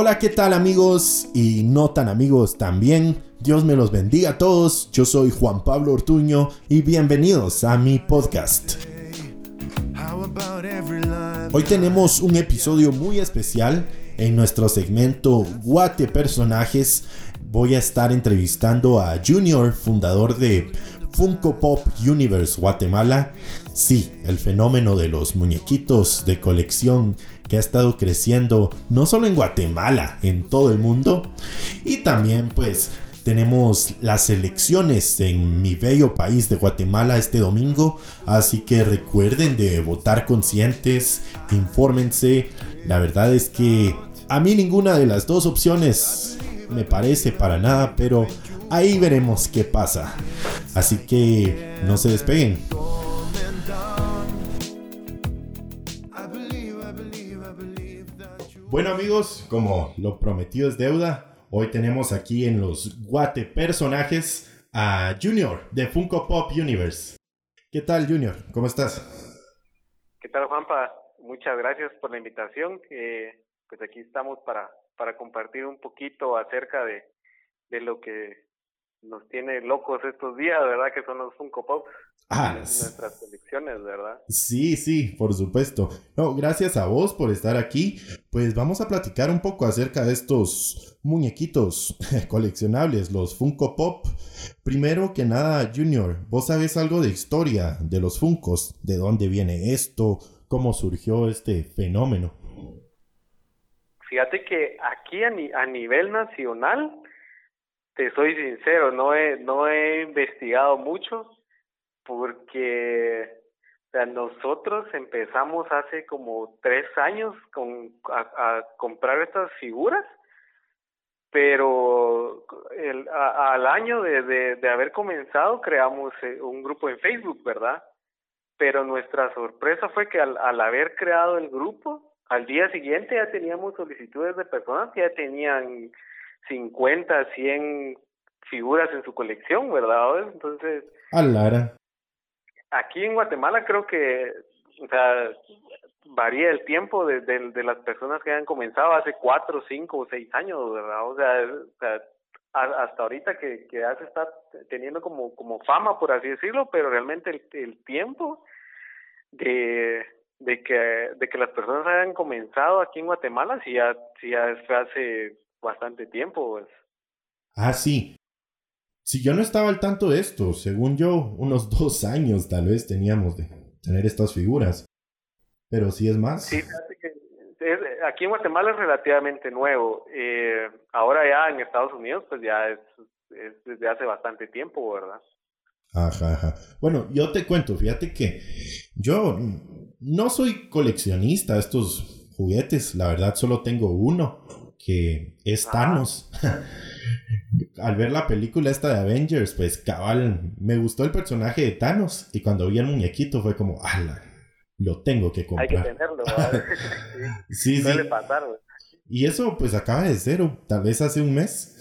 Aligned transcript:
Hola, 0.00 0.20
¿qué 0.20 0.28
tal 0.28 0.52
amigos 0.52 1.26
y 1.34 1.64
no 1.64 1.90
tan 1.90 2.08
amigos 2.08 2.56
también? 2.56 3.16
Dios 3.40 3.64
me 3.64 3.74
los 3.74 3.90
bendiga 3.90 4.30
a 4.30 4.38
todos. 4.38 4.90
Yo 4.92 5.04
soy 5.04 5.32
Juan 5.32 5.64
Pablo 5.64 5.92
Ortuño 5.92 6.50
y 6.68 6.82
bienvenidos 6.82 7.64
a 7.64 7.76
mi 7.76 7.98
podcast. 7.98 8.74
Hoy 11.50 11.64
tenemos 11.64 12.20
un 12.20 12.36
episodio 12.36 12.92
muy 12.92 13.18
especial 13.18 13.88
en 14.18 14.36
nuestro 14.36 14.68
segmento 14.68 15.44
Guate 15.64 16.06
Personajes. 16.06 17.02
Voy 17.50 17.74
a 17.74 17.80
estar 17.80 18.12
entrevistando 18.12 19.00
a 19.00 19.20
Junior, 19.26 19.72
fundador 19.72 20.38
de 20.38 20.70
Funko 21.10 21.58
Pop 21.58 21.84
Universe 22.06 22.60
Guatemala. 22.60 23.32
Sí, 23.74 24.12
el 24.24 24.38
fenómeno 24.38 24.94
de 24.94 25.08
los 25.08 25.34
muñequitos 25.34 26.24
de 26.24 26.38
colección 26.38 27.16
que 27.48 27.56
ha 27.56 27.60
estado 27.60 27.96
creciendo 27.96 28.70
no 28.90 29.06
solo 29.06 29.26
en 29.26 29.34
Guatemala, 29.34 30.18
en 30.22 30.44
todo 30.44 30.72
el 30.72 30.78
mundo. 30.78 31.22
Y 31.84 31.98
también 31.98 32.50
pues 32.54 32.90
tenemos 33.24 33.94
las 34.00 34.30
elecciones 34.30 35.20
en 35.20 35.60
mi 35.60 35.74
bello 35.74 36.14
país 36.14 36.48
de 36.48 36.56
Guatemala 36.56 37.18
este 37.18 37.38
domingo, 37.38 37.98
así 38.24 38.60
que 38.60 38.84
recuerden 38.84 39.56
de 39.56 39.80
votar 39.80 40.24
conscientes, 40.24 41.22
infórmense. 41.50 42.48
La 42.86 42.98
verdad 42.98 43.34
es 43.34 43.50
que 43.50 43.94
a 44.28 44.40
mí 44.40 44.54
ninguna 44.54 44.98
de 44.98 45.06
las 45.06 45.26
dos 45.26 45.44
opciones 45.44 46.38
me 46.70 46.84
parece 46.84 47.32
para 47.32 47.58
nada, 47.58 47.96
pero 47.96 48.26
ahí 48.70 48.98
veremos 48.98 49.48
qué 49.48 49.64
pasa. 49.64 50.14
Así 50.74 50.96
que 50.98 51.76
no 51.86 51.96
se 51.96 52.10
despeguen. 52.10 52.58
Bueno 58.70 58.90
amigos, 58.90 59.46
como 59.48 59.94
lo 59.96 60.18
prometido 60.18 60.68
es 60.68 60.76
deuda, 60.76 61.24
hoy 61.50 61.70
tenemos 61.70 62.12
aquí 62.12 62.46
en 62.46 62.60
los 62.60 63.02
Guate 63.08 63.46
personajes 63.46 64.68
a 64.74 65.14
Junior 65.18 65.70
de 65.70 65.86
Funko 65.86 66.28
Pop 66.28 66.52
Universe. 66.52 67.16
¿Qué 67.72 67.80
tal 67.80 68.06
Junior? 68.06 68.34
¿Cómo 68.52 68.66
estás? 68.66 69.00
¿Qué 70.20 70.28
tal 70.28 70.44
Juanpa? 70.48 70.92
Muchas 71.18 71.56
gracias 71.56 71.92
por 72.02 72.10
la 72.10 72.18
invitación. 72.18 72.78
pues 73.70 73.80
aquí 73.80 74.00
estamos 74.00 74.38
para, 74.44 74.70
para 74.98 75.16
compartir 75.16 75.64
un 75.64 75.80
poquito 75.80 76.36
acerca 76.36 76.84
de, 76.84 77.04
de 77.70 77.80
lo 77.80 78.00
que 78.00 78.47
nos 79.02 79.28
tiene 79.28 79.60
locos 79.60 80.00
estos 80.04 80.36
días, 80.36 80.60
¿verdad? 80.60 80.92
Que 80.94 81.02
son 81.04 81.18
los 81.18 81.34
Funko 81.34 81.64
Pops. 81.64 81.90
Ah, 82.30 82.54
nuestras 82.56 83.18
colecciones, 83.20 83.82
¿verdad? 83.82 84.20
Sí, 84.28 84.76
sí, 84.76 85.14
por 85.16 85.32
supuesto. 85.32 85.88
No, 86.14 86.34
gracias 86.34 86.76
a 86.76 86.86
vos 86.86 87.14
por 87.14 87.30
estar 87.30 87.56
aquí. 87.56 87.98
Pues 88.30 88.54
vamos 88.54 88.82
a 88.82 88.88
platicar 88.88 89.30
un 89.30 89.40
poco 89.40 89.64
acerca 89.64 90.04
de 90.04 90.12
estos 90.12 90.98
muñequitos 91.02 91.96
coleccionables, 92.28 93.12
los 93.12 93.38
Funko 93.38 93.76
Pop. 93.76 94.04
Primero 94.62 95.14
que 95.14 95.24
nada, 95.24 95.72
Junior, 95.74 96.16
¿vos 96.28 96.48
sabés 96.48 96.76
algo 96.76 97.00
de 97.00 97.08
historia 97.08 97.78
de 97.80 98.00
los 98.00 98.20
Funkos? 98.20 98.78
¿De 98.84 98.98
dónde 98.98 99.28
viene 99.28 99.72
esto? 99.72 100.18
¿Cómo 100.48 100.74
surgió 100.74 101.28
este 101.28 101.64
fenómeno? 101.64 102.34
Fíjate 104.10 104.44
que 104.44 104.76
aquí 104.82 105.22
a, 105.22 105.28
a 105.60 105.66
nivel 105.66 106.12
nacional 106.12 107.02
te 107.98 108.12
soy 108.12 108.32
sincero, 108.36 108.92
no 108.92 109.12
he, 109.12 109.36
no 109.38 109.66
he 109.66 110.02
investigado 110.02 110.76
mucho 110.76 111.28
porque 112.06 113.28
o 113.92 114.06
nosotros 114.06 114.86
empezamos 114.94 115.66
hace 115.72 116.06
como 116.06 116.56
tres 116.62 116.86
años 116.96 117.34
con, 117.52 117.90
a, 118.08 118.62
comprar 118.76 119.20
estas 119.22 119.50
figuras, 119.54 120.04
pero 121.32 122.44
el, 122.76 123.08
al 123.08 123.66
año 123.66 124.00
de, 124.02 124.54
de, 124.54 124.68
haber 124.68 124.92
comenzado 124.92 125.60
creamos 125.60 126.14
eh, 126.22 126.40
un 126.40 126.62
grupo 126.62 126.88
en 126.88 127.00
Facebook, 127.00 127.42
¿verdad? 127.42 127.82
Pero 128.58 128.84
nuestra 128.84 129.34
sorpresa 129.34 129.88
fue 129.88 130.08
que 130.08 130.20
al, 130.20 130.36
al 130.36 130.60
haber 130.60 130.94
creado 130.94 131.36
el 131.36 131.48
grupo, 131.48 132.14
al 132.28 132.46
día 132.46 132.70
siguiente 132.70 133.16
ya 133.16 133.28
teníamos 133.32 133.74
solicitudes 133.74 134.36
de 134.36 134.44
personas 134.44 134.92
que 134.92 135.00
ya 135.00 135.10
tenían 135.10 135.90
50, 136.48 137.34
100 137.34 137.98
figuras 138.50 138.90
en 138.92 139.02
su 139.04 139.14
colección, 139.14 139.72
¿verdad? 139.72 140.28
Entonces... 140.32 140.84
Lara. 141.12 141.74
Aquí 142.70 143.04
en 143.04 143.14
Guatemala 143.14 143.64
creo 143.64 143.86
que, 143.86 144.32
o 144.82 144.88
sea, 144.88 145.30
varía 146.06 146.50
el 146.50 146.64
tiempo 146.64 147.06
de, 147.06 147.20
de, 147.20 147.62
las 147.62 147.78
personas 147.78 148.22
que 148.22 148.32
han 148.32 148.44
comenzado 148.44 148.92
hace 148.92 149.14
cuatro, 149.20 149.62
cinco 149.68 149.98
o 149.98 150.06
seis 150.06 150.28
años, 150.34 150.72
¿verdad? 150.72 151.08
O 151.08 151.16
sea, 151.16 152.00
hasta 152.52 153.02
ahorita 153.02 153.38
que, 153.38 153.66
que 153.68 153.80
ya 153.80 153.94
se 153.96 154.04
está 154.04 154.28
teniendo 154.68 155.00
como, 155.00 155.34
como 155.34 155.60
fama, 155.60 155.98
por 155.98 156.12
así 156.12 156.28
decirlo, 156.28 156.68
pero 156.70 156.90
realmente 156.90 157.30
el, 157.30 157.42
el 157.52 157.84
tiempo 157.84 158.44
de, 159.30 160.04
de 160.40 160.62
que 160.62 161.10
de 161.16 161.28
que 161.28 161.38
las 161.38 161.50
personas 161.50 161.86
hayan 161.86 162.14
comenzado 162.14 162.80
aquí 162.80 163.00
en 163.00 163.06
Guatemala 163.06 163.60
sí 163.64 163.74
ya 163.74 163.94
sí 164.20 164.30
ya 164.30 164.56
fue 164.66 164.76
hace 164.76 165.36
bastante 165.60 166.06
tiempo 166.06 166.50
pues. 166.52 166.66
ah 167.56 167.72
sí 167.72 168.18
si 169.08 169.22
yo 169.22 169.32
no 169.32 169.40
estaba 169.40 169.70
al 169.70 169.80
tanto 169.80 170.10
de 170.10 170.20
esto, 170.20 170.52
según 170.52 170.98
yo, 170.98 171.34
unos 171.38 171.70
dos 171.78 172.04
años 172.04 172.46
tal 172.46 172.66
vez 172.66 172.86
teníamos 172.86 173.38
de 173.38 173.48
tener 173.82 174.04
estas 174.04 174.34
figuras. 174.34 174.84
Pero 175.70 175.90
si 175.90 176.10
es 176.10 176.18
más. 176.18 176.44
Sí, 176.44 176.60
aquí 178.06 178.24
en 178.24 178.30
Guatemala 178.30 178.72
es 178.72 178.76
relativamente 178.76 179.50
nuevo. 179.50 180.04
Eh, 180.14 180.68
ahora 180.92 181.20
ya 181.26 181.54
en 181.54 181.60
Estados 181.62 181.94
Unidos, 181.94 182.24
pues 182.28 182.42
ya 182.42 182.68
es, 182.68 182.78
desde 183.64 183.88
hace 183.88 184.04
bastante 184.04 184.46
tiempo, 184.46 184.92
¿verdad? 184.92 185.20
Ajá, 185.94 186.34
ajá. 186.34 186.54
Bueno, 186.78 187.08
yo 187.10 187.32
te 187.32 187.46
cuento, 187.46 187.76
fíjate 187.76 188.12
que 188.12 188.42
yo 188.94 189.38
no 190.00 190.28
soy 190.28 190.68
coleccionista 190.68 191.54
de 191.54 191.60
estos 191.60 192.30
juguetes, 192.36 192.94
la 192.94 193.08
verdad 193.08 193.34
solo 193.36 193.62
tengo 193.62 193.90
uno, 193.90 194.67
que 194.78 195.36
es 195.44 195.68
Thanos. 195.70 196.30
al 197.78 197.96
ver 197.96 198.12
la 198.12 198.26
película 198.26 198.70
esta 198.70 198.94
de 198.94 199.00
Avengers, 199.00 199.52
pues 199.54 199.78
cabal, 199.78 200.52
me 200.58 200.76
gustó 200.76 201.04
el 201.04 201.10
personaje 201.10 201.62
de 201.62 201.72
Thanos 201.72 202.28
y 202.32 202.40
cuando 202.40 202.68
vi 202.68 202.78
el 202.78 202.86
muñequito 202.86 203.42
fue 203.42 203.56
como, 203.56 203.82
ala, 203.84 204.22
lo 204.78 205.02
tengo 205.02 205.32
que 205.32 205.46
comprar. 205.46 205.68
Hay 205.70 205.76
que 205.76 205.90
tenerlo, 205.90 206.24
sí, 207.50 207.82
sí. 207.82 208.04
Pasar, 208.08 208.44
y 209.08 209.24
eso 209.24 209.56
pues 209.58 209.74
acaba 209.74 210.02
de 210.02 210.14
cero, 210.14 210.64
tal 210.68 210.82
vez 210.82 211.00
hace 211.00 211.22
un 211.22 211.34
mes 211.34 211.74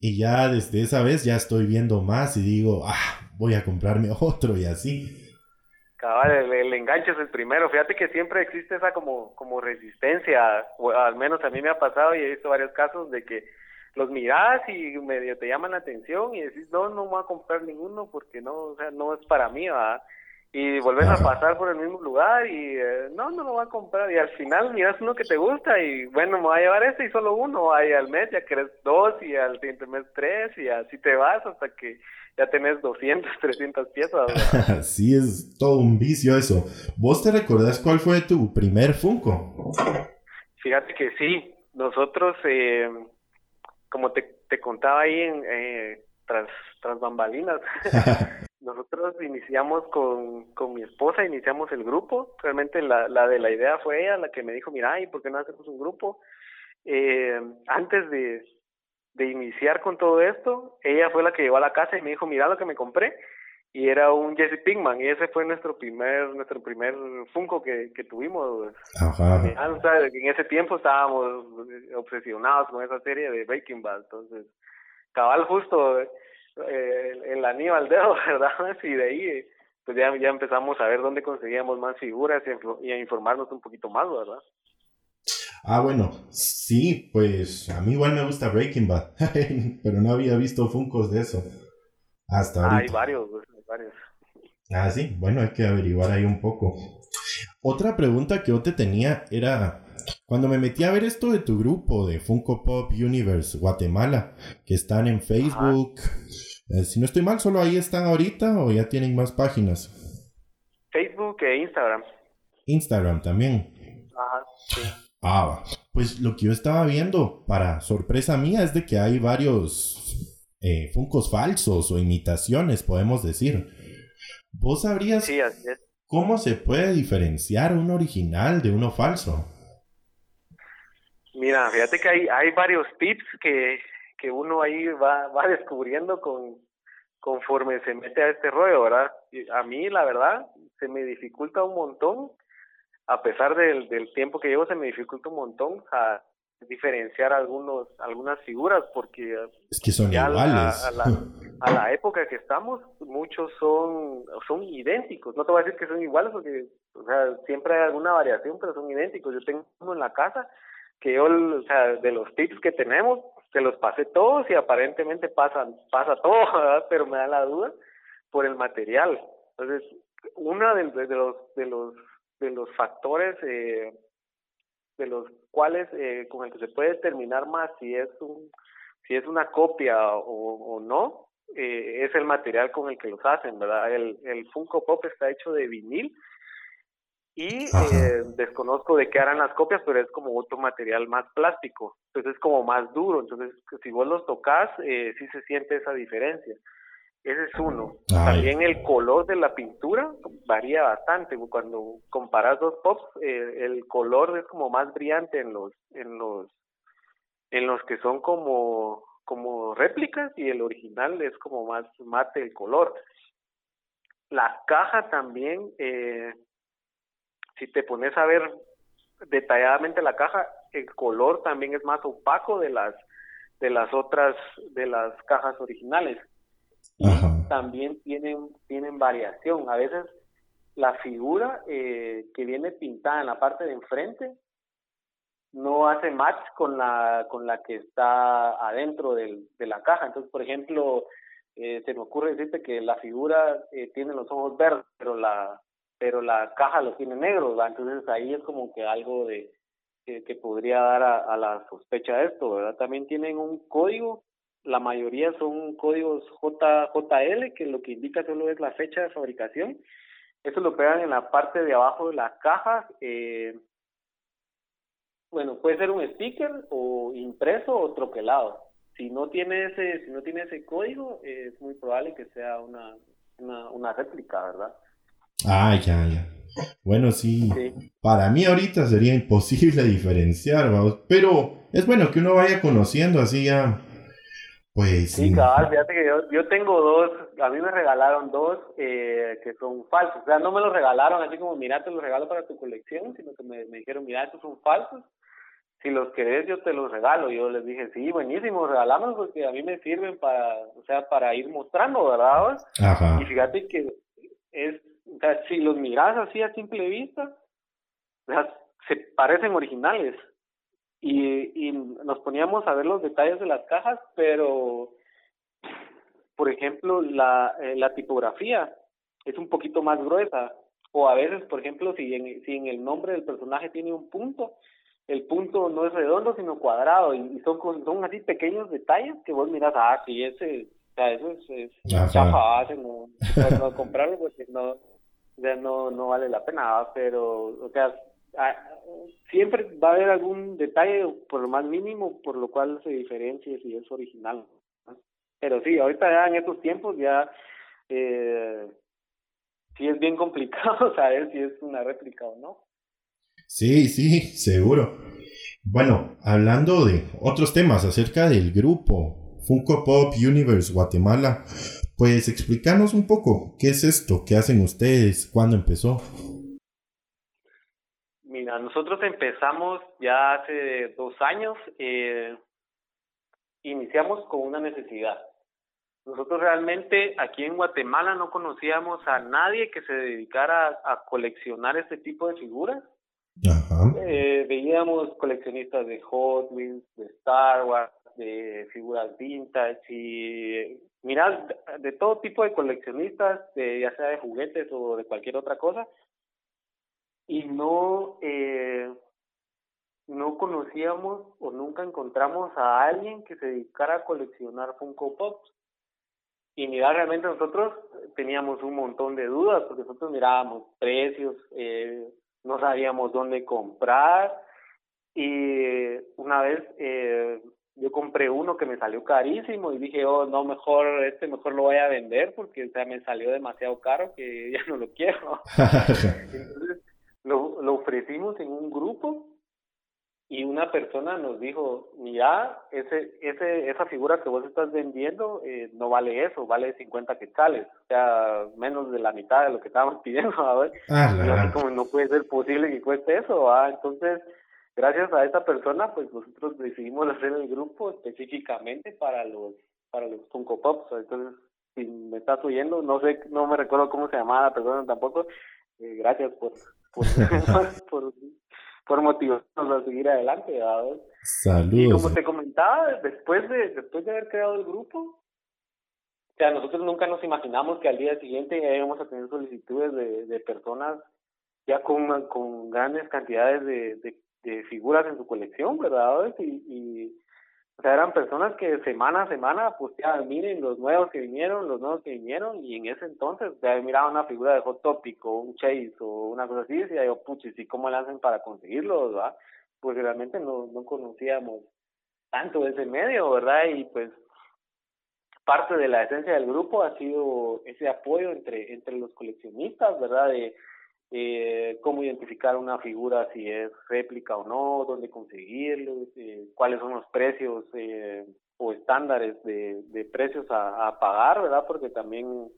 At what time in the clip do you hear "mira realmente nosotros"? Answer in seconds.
406.68-407.72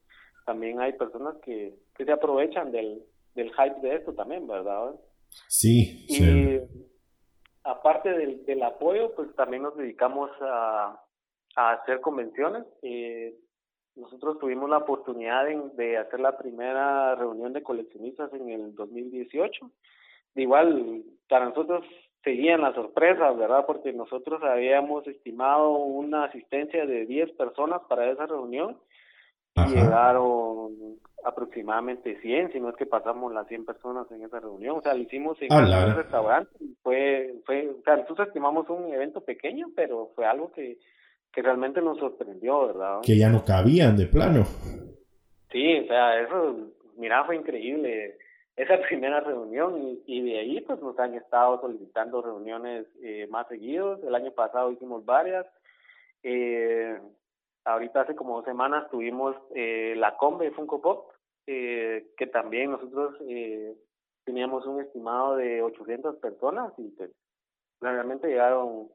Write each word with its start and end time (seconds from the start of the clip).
también 0.44 0.80
hay 0.80 0.92
personas 0.92 1.34
que, 1.44 1.74
que 1.96 2.04
se 2.04 2.12
aprovechan 2.12 2.70
del, 2.70 3.02
del 3.34 3.52
hype 3.52 3.80
de 3.80 3.96
esto 3.96 4.14
también, 4.14 4.46
¿verdad? 4.46 4.94
Sí. 5.48 6.06
Y 6.08 6.60
aparte 7.64 8.10
del, 8.10 8.44
del 8.46 8.62
apoyo, 8.62 9.12
pues 9.14 9.34
también 9.34 9.64
nos 9.64 9.76
dedicamos 9.76 10.30
a, 10.40 11.02
a 11.56 11.72
hacer 11.72 12.00
convenciones. 12.00 12.64
Eh, 12.82 13.34
nosotros 13.96 14.38
tuvimos 14.38 14.68
la 14.68 14.78
oportunidad 14.78 15.46
de, 15.74 15.96
hacer 15.98 16.20
la 16.20 16.36
primera 16.36 17.14
reunión 17.14 17.52
de 17.52 17.62
coleccionistas 17.62 18.32
en 18.34 18.50
el 18.50 18.74
2018. 18.74 19.70
De 20.34 20.42
igual, 20.42 21.02
para 21.28 21.46
nosotros 21.46 21.84
seguían 22.22 22.60
las 22.60 22.74
sorpresas, 22.74 23.36
¿verdad? 23.38 23.64
Porque 23.66 23.92
nosotros 23.92 24.42
habíamos 24.42 25.06
estimado 25.06 25.70
una 25.70 26.24
asistencia 26.24 26.84
de 26.84 27.06
10 27.06 27.32
personas 27.32 27.80
para 27.88 28.10
esa 28.10 28.26
reunión 28.26 28.76
y 29.54 29.74
llegaron 29.74 30.98
aproximadamente 31.24 32.20
100, 32.20 32.52
si 32.52 32.60
no 32.60 32.68
es 32.68 32.76
que 32.76 32.86
pasamos 32.86 33.32
las 33.32 33.48
100 33.48 33.64
personas 33.64 34.10
en 34.10 34.22
esa 34.22 34.38
reunión. 34.38 34.76
O 34.76 34.82
sea, 34.82 34.94
lo 34.94 35.00
hicimos 35.00 35.38
en 35.40 35.52
un 35.52 35.96
restaurante. 35.96 36.50
Fue, 36.82 37.34
fue, 37.46 37.70
o 37.70 37.82
sea, 37.82 37.96
nosotros 37.96 38.28
estimamos 38.28 38.68
un 38.68 38.92
evento 38.92 39.22
pequeño, 39.22 39.68
pero 39.74 40.10
fue 40.14 40.26
algo 40.26 40.52
que 40.52 40.78
que 41.36 41.42
realmente 41.42 41.82
nos 41.82 41.98
sorprendió, 41.98 42.66
¿verdad? 42.68 43.00
Que 43.04 43.18
ya 43.18 43.28
no 43.28 43.44
cabían 43.44 43.94
de 43.94 44.06
plano. 44.06 44.44
Sí, 45.52 45.80
o 45.80 45.86
sea, 45.86 46.18
eso, 46.18 46.72
mira, 46.96 47.26
fue 47.26 47.36
increíble 47.36 48.16
esa 48.56 48.80
primera 48.88 49.20
reunión 49.20 49.98
y, 50.06 50.22
de 50.22 50.38
ahí 50.38 50.62
pues 50.62 50.80
nos 50.80 50.98
han 50.98 51.12
estado 51.12 51.60
solicitando 51.60 52.22
reuniones 52.22 52.86
eh, 53.02 53.26
más 53.28 53.46
seguidos. 53.48 54.02
El 54.02 54.14
año 54.14 54.32
pasado 54.32 54.72
hicimos 54.72 55.04
varias. 55.04 55.44
Eh, 56.22 56.98
ahorita 57.66 58.00
hace 58.00 58.16
como 58.16 58.36
dos 58.36 58.46
semanas 58.46 58.88
tuvimos 58.90 59.36
eh, 59.54 59.92
la 59.98 60.16
Combe 60.16 60.52
Funko 60.52 60.80
Pop, 60.80 61.10
eh, 61.46 62.12
que 62.16 62.28
también 62.28 62.70
nosotros 62.70 63.14
eh, 63.28 63.76
teníamos 64.24 64.64
un 64.64 64.80
estimado 64.80 65.36
de 65.36 65.60
800 65.60 66.16
personas 66.16 66.72
y 66.78 66.88
pues 66.96 67.10
realmente 67.82 68.26
llegaron 68.26 68.88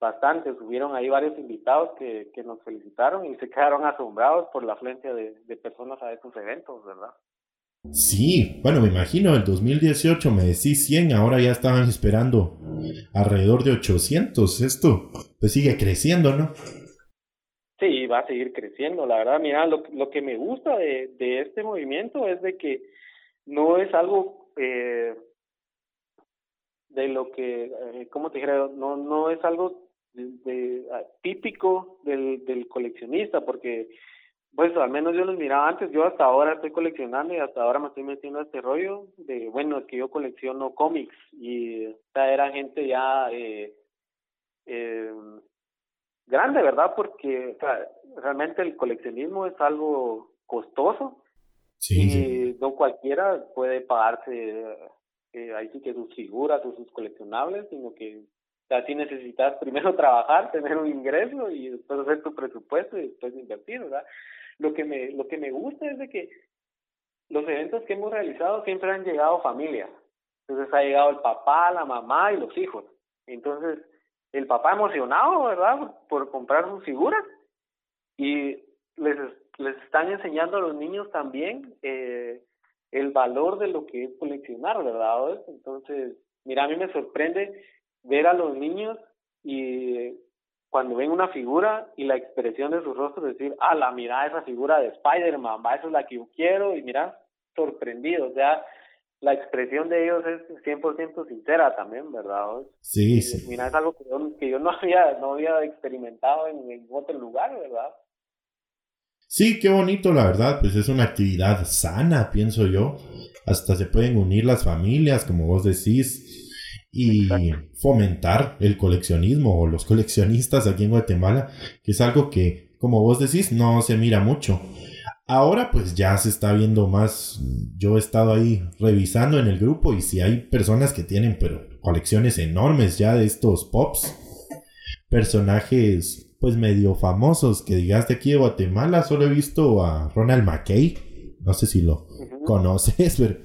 bastante, 0.00 0.50
hubieron 0.50 0.94
ahí 0.94 1.08
varios 1.08 1.38
invitados 1.38 1.90
que, 1.98 2.30
que 2.34 2.42
nos 2.42 2.62
felicitaron 2.62 3.26
y 3.26 3.36
se 3.36 3.48
quedaron 3.48 3.84
asombrados 3.84 4.48
por 4.52 4.64
la 4.64 4.74
afluencia 4.74 5.14
de, 5.14 5.34
de 5.46 5.56
personas 5.56 6.02
a 6.02 6.12
estos 6.12 6.34
eventos, 6.36 6.84
¿verdad? 6.84 7.10
Sí, 7.92 8.60
bueno, 8.62 8.80
me 8.80 8.88
imagino, 8.88 9.34
el 9.34 9.44
2018 9.44 10.30
me 10.30 10.42
decís 10.42 10.86
100, 10.86 11.12
ahora 11.12 11.40
ya 11.40 11.52
estaban 11.52 11.88
esperando 11.88 12.58
alrededor 13.14 13.62
de 13.62 13.72
800. 13.72 14.60
Esto 14.60 15.10
pues 15.38 15.52
sigue 15.52 15.76
creciendo, 15.76 16.32
¿no? 16.32 16.52
Sí, 17.78 18.06
va 18.06 18.20
a 18.20 18.26
seguir 18.26 18.52
creciendo. 18.52 19.06
La 19.06 19.18
verdad, 19.18 19.40
mira, 19.40 19.66
lo, 19.66 19.82
lo 19.92 20.10
que 20.10 20.20
me 20.20 20.36
gusta 20.36 20.76
de, 20.76 21.08
de 21.18 21.42
este 21.42 21.62
movimiento 21.62 22.26
es 22.26 22.42
de 22.42 22.56
que 22.56 22.82
no 23.44 23.76
es 23.78 23.92
algo 23.94 24.50
eh, 24.56 25.14
de 26.88 27.08
lo 27.08 27.30
que, 27.30 27.64
eh, 27.66 28.08
¿cómo 28.10 28.30
te 28.30 28.38
dijera? 28.38 28.68
No, 28.74 28.96
no 28.96 29.30
es 29.30 29.42
algo 29.44 29.85
de, 30.16 30.86
ah, 30.92 31.02
típico 31.22 31.98
del, 32.04 32.44
del 32.44 32.68
coleccionista, 32.68 33.42
porque 33.42 33.88
pues 34.56 34.74
al 34.76 34.90
menos 34.90 35.14
yo 35.14 35.26
los 35.26 35.36
miraba 35.36 35.68
antes, 35.68 35.92
yo 35.92 36.04
hasta 36.04 36.24
ahora 36.24 36.54
estoy 36.54 36.70
coleccionando 36.70 37.34
y 37.34 37.36
hasta 37.36 37.62
ahora 37.62 37.78
me 37.78 37.88
estoy 37.88 38.04
metiendo 38.04 38.38
a 38.38 38.44
este 38.44 38.62
rollo 38.62 39.06
de, 39.18 39.50
bueno, 39.50 39.78
es 39.78 39.84
que 39.84 39.98
yo 39.98 40.08
colecciono 40.08 40.74
cómics 40.74 41.14
y 41.32 41.94
era 42.14 42.50
gente 42.50 42.86
ya 42.88 43.30
eh, 43.30 43.74
eh, 44.64 45.12
grande, 46.26 46.62
¿verdad? 46.62 46.94
Porque 46.96 47.58
realmente 48.16 48.62
el 48.62 48.76
coleccionismo 48.76 49.44
es 49.46 49.60
algo 49.60 50.32
costoso 50.46 51.22
y 51.90 52.56
no 52.58 52.74
cualquiera 52.74 53.44
puede 53.54 53.82
pagarse 53.82 54.64
eh, 55.34 55.54
ahí 55.54 55.68
sí 55.68 55.82
que 55.82 55.92
sus 55.92 56.14
figuras 56.14 56.64
o 56.64 56.74
sus 56.74 56.90
coleccionables, 56.92 57.68
sino 57.68 57.92
que 57.94 58.22
o 58.66 58.68
sea, 58.68 58.84
necesitas 58.94 59.54
primero 59.58 59.94
trabajar, 59.96 60.50
tener 60.50 60.76
un 60.76 60.88
ingreso 60.88 61.50
y 61.50 61.70
después 61.70 62.00
hacer 62.00 62.22
tu 62.22 62.34
presupuesto 62.34 62.98
y 62.98 63.08
después 63.08 63.34
invertir, 63.34 63.80
¿verdad? 63.80 64.04
Lo 64.58 64.74
que 64.74 64.84
me, 64.84 65.10
lo 65.12 65.28
que 65.28 65.38
me 65.38 65.50
gusta 65.50 65.88
es 65.90 65.98
de 65.98 66.08
que 66.08 66.30
los 67.28 67.44
eventos 67.44 67.82
que 67.84 67.92
hemos 67.92 68.10
realizado 68.10 68.64
siempre 68.64 68.90
han 68.90 69.04
llegado 69.04 69.42
familia. 69.42 69.88
Entonces 70.48 70.72
ha 70.72 70.82
llegado 70.82 71.10
el 71.10 71.18
papá, 71.18 71.70
la 71.72 71.84
mamá 71.84 72.32
y 72.32 72.38
los 72.38 72.56
hijos. 72.56 72.84
Entonces, 73.26 73.84
el 74.32 74.46
papá 74.46 74.72
emocionado, 74.72 75.44
¿verdad? 75.44 75.94
Por 76.08 76.30
comprar 76.30 76.68
sus 76.68 76.84
figuras 76.84 77.24
y 78.16 78.56
les, 78.96 79.16
les 79.58 79.76
están 79.84 80.10
enseñando 80.10 80.56
a 80.56 80.60
los 80.60 80.74
niños 80.74 81.10
también 81.10 81.74
eh, 81.82 82.42
el 82.92 83.10
valor 83.10 83.58
de 83.58 83.68
lo 83.68 83.86
que 83.86 84.04
es 84.04 84.10
coleccionar, 84.18 84.82
¿verdad? 84.82 85.42
Entonces, 85.48 86.16
mira, 86.44 86.64
a 86.64 86.68
mí 86.68 86.76
me 86.76 86.92
sorprende 86.92 87.64
ver 88.06 88.26
a 88.26 88.34
los 88.34 88.56
niños 88.56 88.98
y 89.42 90.14
cuando 90.70 90.96
ven 90.96 91.10
una 91.10 91.28
figura 91.28 91.90
y 91.96 92.04
la 92.04 92.16
expresión 92.16 92.70
de 92.70 92.82
su 92.82 92.92
rostro 92.92 93.24
decir, 93.24 93.54
ah, 93.60 93.74
la 93.74 93.92
mira 93.92 94.26
esa 94.26 94.42
figura 94.42 94.80
de 94.80 94.88
Spider-Man, 94.88 95.62
va, 95.64 95.76
esa 95.76 95.86
es 95.86 95.92
la 95.92 96.06
que 96.06 96.16
yo 96.16 96.28
quiero, 96.34 96.76
y 96.76 96.82
mira, 96.82 97.18
sorprendido, 97.54 98.28
o 98.28 98.34
sea, 98.34 98.64
la 99.20 99.32
expresión 99.32 99.88
de 99.88 100.04
ellos 100.04 100.22
es 100.26 100.62
100% 100.64 101.28
sincera 101.28 101.74
también, 101.74 102.12
¿verdad? 102.12 102.46
Sí, 102.80 103.22
sí. 103.22 103.46
Mira, 103.48 103.68
es 103.68 103.74
algo 103.74 103.94
que 103.94 104.04
yo, 104.08 104.36
que 104.38 104.50
yo 104.50 104.58
no, 104.58 104.70
había, 104.70 105.18
no 105.18 105.34
había 105.34 105.64
experimentado 105.64 106.46
en, 106.48 106.70
en, 106.70 106.86
otro 106.90 107.18
lugar, 107.18 107.58
¿verdad? 107.58 107.88
Sí, 109.28 109.58
qué 109.58 109.70
bonito, 109.70 110.12
la 110.12 110.26
verdad, 110.26 110.60
pues 110.60 110.76
es 110.76 110.88
una 110.88 111.04
actividad 111.04 111.64
sana, 111.64 112.30
pienso 112.30 112.66
yo. 112.66 112.96
Hasta 113.46 113.76
se 113.76 113.86
pueden 113.86 114.16
unir 114.16 114.44
las 114.44 114.64
familias, 114.64 115.24
como 115.24 115.46
vos 115.46 115.64
decís, 115.64 116.35
y 116.96 117.28
fomentar 117.74 118.56
el 118.60 118.78
coleccionismo 118.78 119.60
o 119.60 119.66
los 119.66 119.84
coleccionistas 119.84 120.66
aquí 120.66 120.84
en 120.84 120.90
Guatemala, 120.90 121.50
que 121.84 121.92
es 121.92 122.00
algo 122.00 122.30
que, 122.30 122.74
como 122.78 123.02
vos 123.02 123.18
decís, 123.18 123.52
no 123.52 123.82
se 123.82 123.96
mira 123.96 124.20
mucho. 124.20 124.60
Ahora 125.28 125.70
pues 125.70 125.94
ya 125.94 126.16
se 126.16 126.28
está 126.28 126.52
viendo 126.52 126.86
más. 126.86 127.40
Yo 127.76 127.96
he 127.96 127.98
estado 127.98 128.32
ahí 128.32 128.62
revisando 128.78 129.38
en 129.38 129.48
el 129.48 129.58
grupo 129.58 129.92
y 129.92 130.00
si 130.00 130.20
hay 130.20 130.38
personas 130.38 130.92
que 130.92 131.02
tienen 131.02 131.36
pero 131.38 131.68
colecciones 131.80 132.38
enormes 132.38 132.96
ya 132.96 133.14
de 133.14 133.26
estos 133.26 133.64
pops. 133.64 134.14
Personajes 135.08 136.34
pues 136.40 136.56
medio 136.56 136.94
famosos 136.94 137.62
que 137.62 137.76
digas 137.76 138.08
de 138.08 138.14
aquí 138.14 138.30
de 138.30 138.36
Guatemala. 138.36 139.02
Solo 139.02 139.26
he 139.26 139.30
visto 139.30 139.84
a 139.84 140.08
Ronald 140.14 140.44
McKay. 140.44 141.36
No 141.40 141.52
sé 141.54 141.66
si 141.66 141.82
lo 141.82 142.06
conoces, 142.44 143.16
pero 143.18 143.36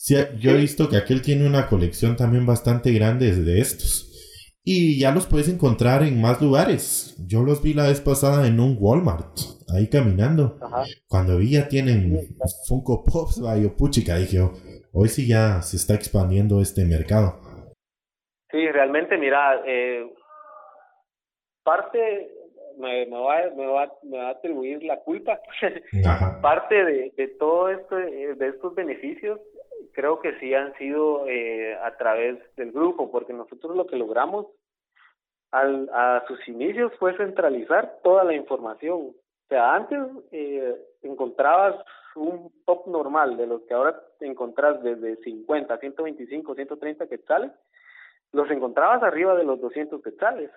sí, 0.00 0.16
yo 0.38 0.52
he 0.52 0.56
visto 0.56 0.88
que 0.88 0.96
aquel 0.96 1.20
tiene 1.20 1.46
una 1.46 1.66
colección 1.68 2.16
también 2.16 2.46
bastante 2.46 2.92
grande 2.92 3.32
de 3.32 3.60
estos. 3.60 4.06
Y 4.62 5.00
ya 5.00 5.10
los 5.10 5.26
puedes 5.26 5.48
encontrar 5.48 6.02
en 6.02 6.20
más 6.20 6.40
lugares. 6.40 7.16
Yo 7.26 7.42
los 7.42 7.62
vi 7.62 7.74
la 7.74 7.88
vez 7.88 8.00
pasada 8.00 8.46
en 8.46 8.60
un 8.60 8.76
Walmart 8.78 9.38
ahí 9.74 9.88
caminando. 9.88 10.58
Cuando 11.08 11.38
vi 11.38 11.52
ya 11.52 11.68
tienen 11.68 12.18
Funko 12.68 13.04
Pops, 13.04 13.42
yo 13.62 13.76
puchica, 13.76 14.16
dije, 14.16 14.40
oh, 14.40 14.52
hoy 14.92 15.08
sí 15.08 15.26
ya 15.26 15.62
se 15.62 15.76
está 15.76 15.94
expandiendo 15.94 16.60
este 16.60 16.84
mercado. 16.84 17.40
Sí, 18.50 18.66
realmente, 18.68 19.16
mira, 19.16 19.62
eh, 19.64 20.12
parte, 21.62 22.28
me, 22.78 23.06
me, 23.06 23.16
va, 23.16 23.36
me, 23.56 23.66
va, 23.66 23.92
me 24.02 24.18
va 24.18 24.28
a 24.28 24.32
atribuir 24.32 24.82
la 24.82 24.98
culpa, 25.00 25.40
parte 26.42 26.84
de, 26.84 27.12
de 27.16 27.28
todo 27.38 27.68
esto, 27.68 27.96
eh, 27.98 28.34
de 28.34 28.48
estos 28.48 28.74
beneficios, 28.74 29.38
creo 29.92 30.20
que 30.20 30.38
sí 30.38 30.54
han 30.54 30.74
sido 30.74 31.26
eh, 31.26 31.74
a 31.74 31.96
través 31.96 32.38
del 32.56 32.72
grupo, 32.72 33.10
porque 33.10 33.32
nosotros 33.32 33.76
lo 33.76 33.86
que 33.86 33.96
logramos 33.96 34.46
al, 35.50 35.88
a 35.92 36.24
sus 36.28 36.46
inicios 36.48 36.92
fue 36.98 37.16
centralizar 37.16 37.98
toda 38.02 38.24
la 38.24 38.34
información 38.34 39.14
o 39.50 39.52
sea, 39.52 39.74
antes 39.74 39.98
eh, 40.30 40.76
encontrabas 41.02 41.74
un 42.14 42.52
top 42.66 42.86
normal 42.86 43.36
de 43.36 43.48
los 43.48 43.62
que 43.62 43.74
ahora 43.74 44.00
encontrás 44.20 44.80
desde 44.80 45.16
50, 45.16 45.76
125, 45.76 46.54
130 46.54 47.08
quetzales, 47.08 47.50
los 48.30 48.48
encontrabas 48.48 49.02
arriba 49.02 49.34
de 49.34 49.42
los 49.42 49.60
200 49.60 50.00
quetzales. 50.04 50.52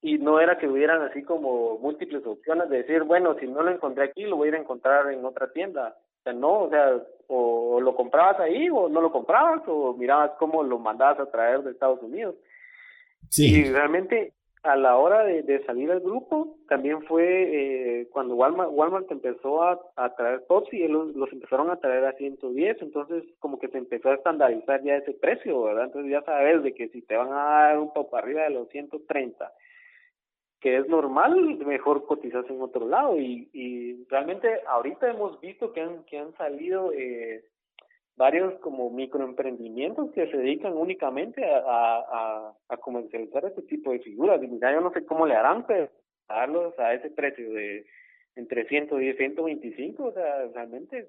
Y 0.00 0.16
no 0.16 0.40
era 0.40 0.56
que 0.56 0.66
hubieran 0.66 1.02
así 1.02 1.22
como 1.22 1.78
múltiples 1.78 2.24
opciones 2.24 2.70
de 2.70 2.78
decir, 2.78 3.02
bueno, 3.02 3.36
si 3.38 3.46
no 3.46 3.62
lo 3.62 3.70
encontré 3.70 4.04
aquí, 4.04 4.22
lo 4.22 4.36
voy 4.36 4.46
a 4.46 4.52
ir 4.52 4.54
a 4.54 4.60
encontrar 4.60 5.12
en 5.12 5.22
otra 5.22 5.52
tienda. 5.52 5.94
O 6.24 6.30
sea, 6.30 6.32
no, 6.32 6.60
o 6.62 6.70
sea, 6.70 7.02
o 7.28 7.80
lo 7.82 7.94
comprabas 7.94 8.40
ahí 8.40 8.70
o 8.70 8.88
no 8.88 9.02
lo 9.02 9.12
comprabas 9.12 9.62
o 9.66 9.92
mirabas 9.94 10.30
cómo 10.38 10.62
lo 10.62 10.78
mandabas 10.78 11.20
a 11.20 11.30
traer 11.30 11.62
de 11.62 11.72
Estados 11.72 12.02
Unidos. 12.02 12.34
Sí. 13.28 13.60
Y 13.60 13.64
realmente 13.64 14.32
a 14.62 14.74
la 14.76 14.96
hora 14.96 15.22
de, 15.24 15.42
de, 15.42 15.62
salir 15.66 15.92
al 15.92 16.00
grupo, 16.00 16.56
también 16.66 17.02
fue 17.02 18.00
eh, 18.00 18.08
cuando 18.10 18.34
Walmart, 18.34 18.70
Walmart 18.72 19.10
empezó 19.12 19.62
a, 19.62 19.78
a 19.96 20.14
traer 20.14 20.46
tops 20.46 20.72
y 20.72 20.88
los, 20.88 21.14
los, 21.14 21.30
empezaron 21.30 21.70
a 21.70 21.76
traer 21.76 22.06
a 22.06 22.14
110, 22.14 22.80
entonces 22.80 23.24
como 23.40 23.58
que 23.58 23.68
se 23.68 23.76
empezó 23.76 24.08
a 24.08 24.14
estandarizar 24.14 24.82
ya 24.82 24.96
ese 24.96 25.12
precio, 25.12 25.64
¿verdad? 25.64 25.84
Entonces 25.84 26.10
ya 26.10 26.22
sabes 26.22 26.62
de 26.62 26.72
que 26.72 26.88
si 26.88 27.02
te 27.02 27.14
van 27.14 27.30
a 27.30 27.44
dar 27.44 27.78
un 27.78 27.92
poco 27.92 28.16
arriba 28.16 28.44
de 28.44 28.50
los 28.50 28.70
130, 28.70 29.52
que 30.64 30.78
es 30.78 30.88
normal, 30.88 31.58
mejor 31.66 32.06
cotizas 32.06 32.48
en 32.48 32.58
otro 32.62 32.88
lado 32.88 33.20
y, 33.20 33.50
y 33.52 34.02
realmente 34.08 34.48
ahorita 34.66 35.10
hemos 35.10 35.38
visto 35.42 35.74
que 35.74 35.82
han, 35.82 36.04
que 36.04 36.18
han 36.18 36.34
salido... 36.38 36.90
Eh, 36.92 37.44
varios 38.16 38.54
como 38.60 38.90
microemprendimientos 38.90 40.12
que 40.12 40.30
se 40.30 40.36
dedican 40.36 40.72
únicamente 40.72 41.42
a, 41.44 42.54
a, 42.68 42.76
comercializar 42.76 43.44
este 43.44 43.62
tipo 43.62 43.90
de 43.90 43.98
figuras. 43.98 44.40
Y 44.40 44.60
ya 44.60 44.72
yo 44.72 44.80
no 44.80 44.92
sé 44.92 45.04
cómo 45.04 45.26
le 45.26 45.34
harán, 45.34 45.66
pero 45.66 45.90
darlos 46.28 46.78
a 46.78 46.94
ese 46.94 47.10
precio 47.10 47.52
de 47.52 47.84
entre 48.36 48.68
110 48.68 49.14
y 49.14 49.18
125, 49.18 50.04
o 50.04 50.12
sea, 50.12 50.46
realmente 50.54 51.08